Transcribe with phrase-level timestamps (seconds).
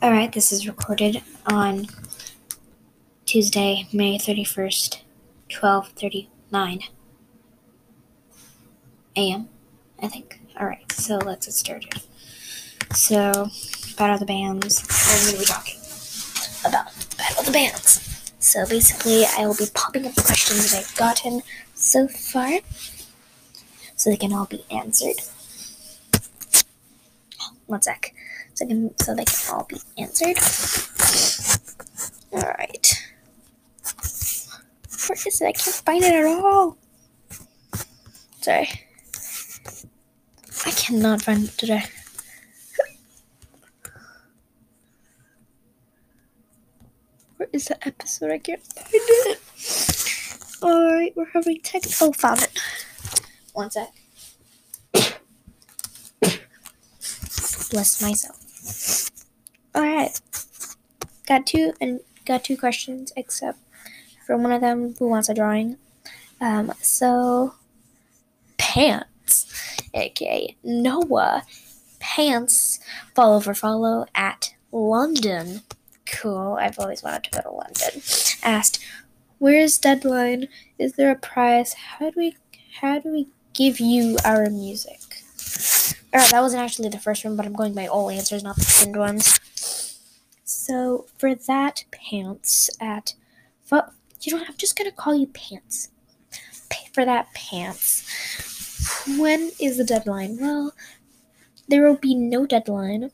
[0.00, 1.88] All right, this is recorded on
[3.26, 5.02] Tuesday, May 31st,
[5.50, 6.84] 12:39
[9.16, 9.48] a.m.
[10.00, 10.40] I think.
[10.56, 11.94] All right, so let's get started.
[12.94, 13.48] So,
[13.96, 14.86] Battle of the Bands.
[14.88, 15.80] I'm going to be talking
[16.64, 16.86] about
[17.18, 18.32] Battle of the Bands.
[18.38, 21.42] So basically, I will be popping up the questions that I've gotten
[21.74, 22.60] so far,
[23.96, 25.16] so they can all be answered.
[27.66, 28.14] One sec.
[28.58, 30.36] So, can, so they can all be answered.
[32.32, 33.04] Alright.
[35.06, 35.46] Where is it?
[35.46, 36.76] I can't find it at all.
[38.40, 38.68] Sorry.
[40.66, 41.84] I cannot find it today.
[47.36, 48.32] Where is the episode?
[48.32, 49.40] I can't find it.
[50.64, 51.82] Alright, we're having tech.
[52.00, 52.58] Oh, found it.
[53.52, 53.92] One sec.
[57.70, 58.37] Bless myself.
[59.76, 60.20] Alright.
[61.26, 63.58] Got two and got two questions, except
[64.26, 65.76] for one of them who wants a drawing.
[66.40, 67.54] Um, so
[68.56, 69.52] pants,
[69.94, 71.44] aka Noah
[72.00, 72.80] Pants,
[73.14, 75.62] follow for follow at London.
[76.06, 76.56] Cool.
[76.60, 78.02] I've always wanted to go to London.
[78.42, 78.78] Asked,
[79.38, 80.48] "Where's deadline?
[80.78, 81.74] Is there a prize?
[81.74, 82.36] How do we
[82.80, 85.24] how do we give you our music?"
[86.12, 88.80] Alright, that wasn't actually the first one, but I'm going by all answers, not the
[88.80, 89.38] pinned ones.
[90.44, 93.14] So for that pants at,
[93.70, 94.48] you know what?
[94.48, 95.90] I'm just gonna call you pants.
[96.92, 98.04] For that pants.
[99.18, 100.38] When is the deadline?
[100.40, 100.72] Well,
[101.68, 103.12] there will be no deadline.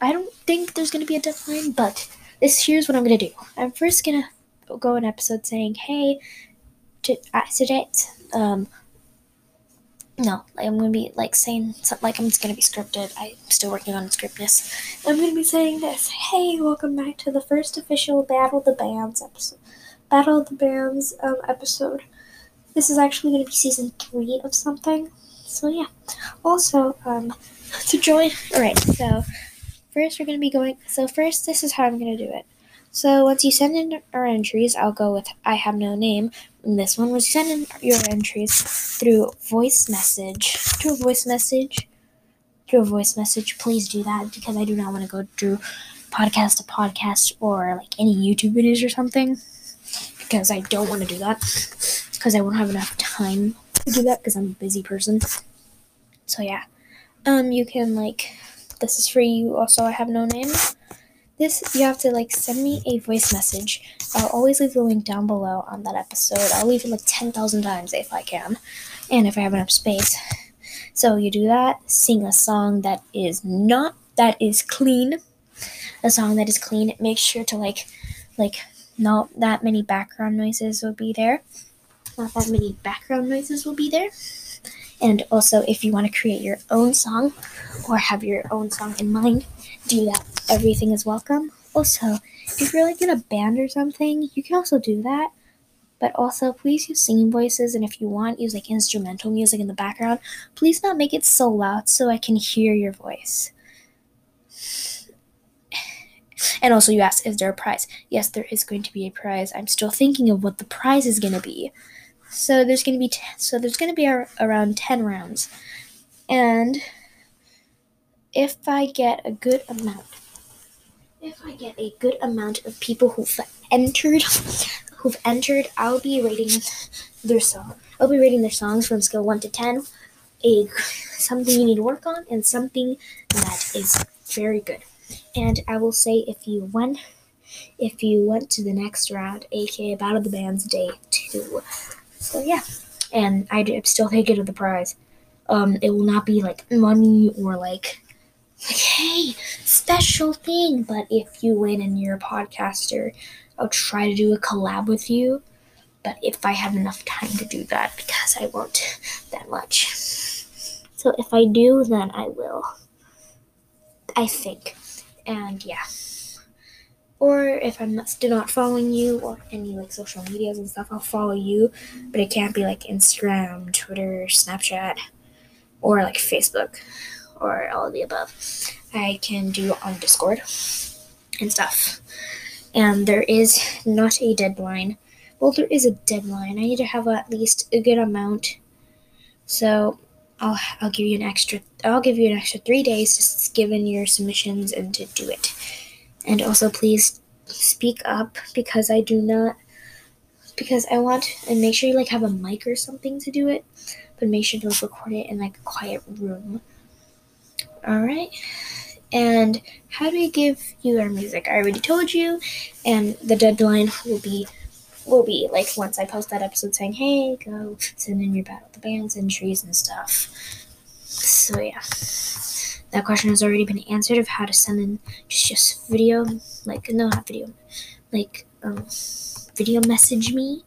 [0.00, 2.08] I don't think there's gonna be a deadline, but
[2.40, 3.30] this here's what I'm gonna do.
[3.56, 4.28] I'm first gonna
[4.78, 6.18] go an episode saying, "Hey,
[7.02, 7.88] today,
[8.34, 8.68] um,
[10.18, 13.12] no, like I'm gonna be like saying something like I'm just gonna be scripted.
[13.16, 15.06] I'm still working on scriptness.
[15.06, 16.08] I'm gonna be saying this.
[16.08, 19.60] Hey, welcome back to the first official Battle of the Bands episode.
[20.10, 22.02] Battle of the Bands um, episode.
[22.74, 25.12] This is actually gonna be season three of something.
[25.44, 25.86] So yeah.
[26.44, 27.32] Also, um,
[27.86, 28.30] to join.
[28.54, 28.78] All right.
[28.78, 29.22] So
[29.92, 30.78] first we're gonna be going.
[30.88, 32.44] So first, this is how I'm gonna do it.
[32.90, 36.30] So once you send in our entries, I'll go with I have no name.
[36.62, 38.62] And this one was you send in your entries
[38.98, 40.56] through voice message.
[40.56, 41.88] Through a voice message.
[42.68, 43.58] Through a voice message.
[43.58, 45.58] Please do that because I do not want to go through
[46.10, 49.36] podcast to podcast or like any YouTube videos or something.
[50.18, 51.40] Because I don't want to do that.
[52.12, 53.54] Because I won't have enough time
[53.86, 55.20] to do that because I'm a busy person.
[56.26, 56.64] So yeah.
[57.26, 58.32] Um you can like
[58.80, 60.50] this is for You also I have no name.
[61.38, 63.80] This you have to like send me a voice message.
[64.14, 66.50] I'll always leave the link down below on that episode.
[66.54, 68.58] I'll leave it like ten thousand times if I can,
[69.10, 70.16] and if I have enough space.
[70.94, 71.88] So you do that.
[71.88, 75.20] Sing a song that is not that is clean.
[76.02, 76.94] A song that is clean.
[76.98, 77.86] Make sure to like,
[78.36, 78.56] like
[78.96, 81.42] not that many background noises will be there.
[82.16, 84.10] Not that many background noises will be there.
[85.00, 87.32] And also, if you want to create your own song
[87.88, 89.46] or have your own song in mind,
[89.86, 90.24] do that.
[90.50, 91.52] Everything is welcome.
[91.74, 95.30] Also, if you're like in a band or something, you can also do that.
[96.00, 99.66] But also, please use singing voices, and if you want, use like instrumental music in
[99.66, 100.20] the background.
[100.54, 103.52] Please not make it so loud so I can hear your voice.
[106.62, 107.88] And also, you asked, is there a prize?
[108.10, 109.52] Yes, there is going to be a prize.
[109.54, 111.72] I'm still thinking of what the prize is going to be.
[112.30, 115.48] So there's going to be t- so there's going to be ar- around ten rounds,
[116.28, 116.76] and
[118.34, 120.06] if I get a good amount,
[121.20, 123.40] if I get a good amount of people who've
[123.70, 124.22] entered,
[124.98, 126.60] who've entered, I'll be rating
[127.24, 127.74] their song.
[128.00, 129.84] I'll be rating their songs from scale one to ten.
[130.44, 130.66] A
[131.18, 132.96] something you need to work on and something
[133.30, 134.82] that is very good.
[135.34, 136.98] And I will say if you went,
[137.78, 141.62] if you went to the next round, aka Battle of the Bands Day Two.
[142.18, 142.62] So yeah,
[143.12, 144.96] and I still take it of the prize.
[145.48, 148.02] Um, it will not be like money or like
[148.68, 149.32] like, hey,
[149.64, 150.82] special thing.
[150.82, 153.12] But if you win and you're a podcaster,
[153.58, 155.42] I'll try to do a collab with you.
[156.04, 158.98] But if I have enough time to do that, because I won't
[159.32, 159.88] that much.
[160.96, 162.64] So if I do, then I will.
[164.16, 164.76] I think.
[165.26, 165.84] And yeah.
[167.20, 170.88] Or if I'm not, still not following you or any like social medias and stuff,
[170.90, 171.72] I'll follow you.
[172.10, 174.98] But it can't be like Instagram, Twitter, Snapchat,
[175.80, 176.76] or like Facebook
[177.40, 178.32] or all of the above.
[178.94, 180.40] I can do on Discord
[181.40, 182.00] and stuff.
[182.74, 184.98] And there is not a deadline.
[185.40, 186.58] Well, there is a deadline.
[186.58, 188.58] I need to have at least a good amount.
[189.46, 189.98] So
[190.40, 193.72] I'll I'll give you an extra I'll give you an extra three days to give
[193.72, 195.54] in your submissions and to do it.
[196.28, 199.56] And also please speak up because I do not
[200.56, 203.48] because I want and make sure you like have a mic or something to do
[203.48, 203.64] it,
[204.18, 206.60] but make sure to like, record it in like a quiet room.
[207.86, 208.28] All right.
[209.12, 211.48] And how do we give you our music?
[211.48, 212.40] I already told you,
[212.84, 214.46] and the deadline will be
[215.06, 218.68] will be like once I post that episode saying, "Hey, go send in your battle
[218.72, 220.28] the bands entries and stuff."
[221.06, 221.80] So yeah,
[222.90, 224.98] that question has already been answered of how to send in
[225.28, 226.24] just just video,
[226.64, 227.52] like no not video,
[228.12, 228.86] like um,
[229.54, 230.64] video message me.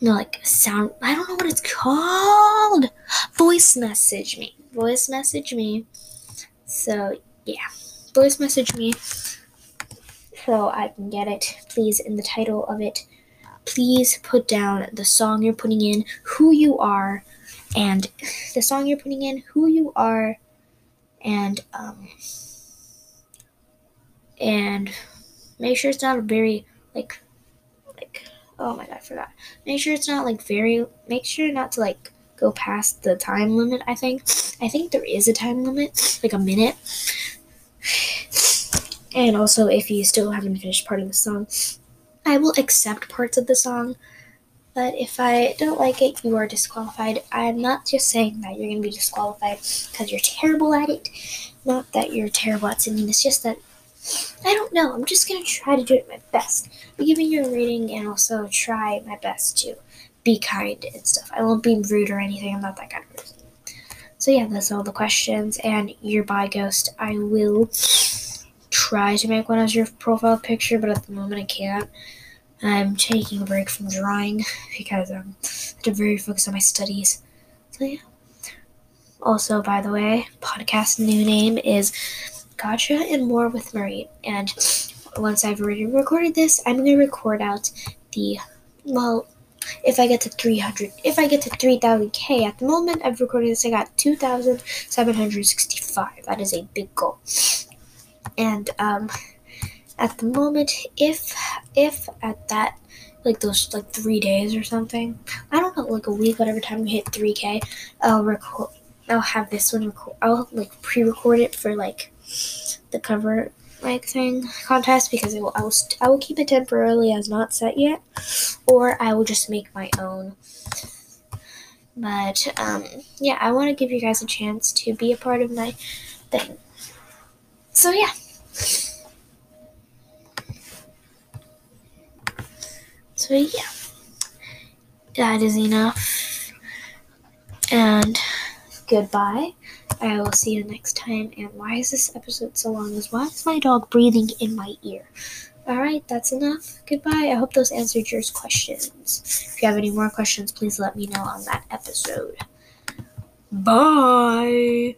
[0.00, 0.90] No, like sound.
[1.02, 2.90] I don't know what it's called.
[3.34, 4.54] Voice message me.
[4.72, 5.86] Voice message me.
[6.66, 7.68] So yeah,
[8.14, 8.92] voice message me
[10.46, 11.56] so I can get it.
[11.68, 13.06] Please, in the title of it,
[13.64, 17.24] please put down the song you're putting in, who you are,
[17.76, 18.10] and
[18.54, 20.38] the song you're putting in, who you are,
[21.26, 22.08] and um,
[24.40, 24.90] and
[25.58, 26.64] make sure it's not very
[26.94, 27.20] like
[27.96, 28.24] like
[28.58, 29.30] oh my god, I forgot.
[29.66, 30.86] Make sure it's not like very.
[31.08, 33.82] Make sure not to like go past the time limit.
[33.86, 34.22] I think.
[34.60, 36.76] I think there is a time limit, like a minute.
[39.14, 41.46] And also, if you still haven't finished part of the song,
[42.24, 43.96] I will accept parts of the song,
[44.76, 47.22] but if I don't like it, you are disqualified.
[47.32, 49.56] I'm not just saying that you're going to be disqualified
[49.90, 51.08] because you're terrible at it.
[51.64, 53.56] Not that you're terrible at singing, it's just that
[54.44, 54.92] I don't know.
[54.92, 56.68] I'm just going to try to do it my best.
[56.98, 59.76] Be giving you a rating and also try my best to
[60.24, 61.30] be kind and stuff.
[61.34, 62.54] I won't be rude or anything.
[62.54, 63.38] I'm not that kind of person.
[64.18, 65.58] So yeah, that's all the questions.
[65.64, 67.70] And your by ghost, I will
[68.68, 71.88] try to make one as your profile picture, but at the moment I can't.
[72.62, 74.44] I'm taking a break from drawing
[74.76, 75.36] because I'm
[75.84, 77.22] very focused on my studies.
[77.70, 77.98] So yeah.
[79.22, 81.92] Also, by the way, podcast new name is
[82.56, 84.08] Gotcha and More with Marie.
[84.24, 84.52] And
[85.16, 87.70] once I've already recorded this, I'm gonna record out
[88.12, 88.38] the
[88.84, 89.26] well,
[89.84, 93.50] if I get to 300, if I get to 3,000k at the moment, I've recorded
[93.50, 93.66] this.
[93.66, 96.24] I got 2,765.
[96.26, 97.18] That is a big goal.
[98.38, 99.10] And um,
[99.98, 101.34] at the moment, if
[101.74, 102.78] if at that
[103.24, 105.18] like those like three days or something,
[105.50, 107.62] I don't know, like a week, whatever time we hit 3K,
[108.00, 108.70] I'll record.
[109.08, 110.16] I'll have this one record.
[110.22, 112.12] I'll like pre-record it for like
[112.90, 113.52] the cover
[113.82, 117.54] like thing contest because it will, I will I will keep it temporarily as not
[117.54, 118.00] set yet,
[118.66, 120.36] or I will just make my own.
[121.96, 122.84] But um,
[123.18, 125.72] yeah, I want to give you guys a chance to be a part of my
[126.30, 126.58] thing.
[127.72, 128.10] So yeah.
[133.16, 133.72] So yeah,
[135.16, 136.52] that is enough.
[137.72, 138.18] And
[138.88, 139.52] goodbye.
[140.00, 141.32] I will see you next time.
[141.36, 142.92] And why is this episode so long?
[142.92, 145.08] Is why is my dog breathing in my ear?
[145.66, 146.80] Alright, that's enough.
[146.86, 147.30] Goodbye.
[147.32, 149.22] I hope those answered your questions.
[149.24, 152.36] If you have any more questions, please let me know on that episode.
[153.50, 154.96] Bye.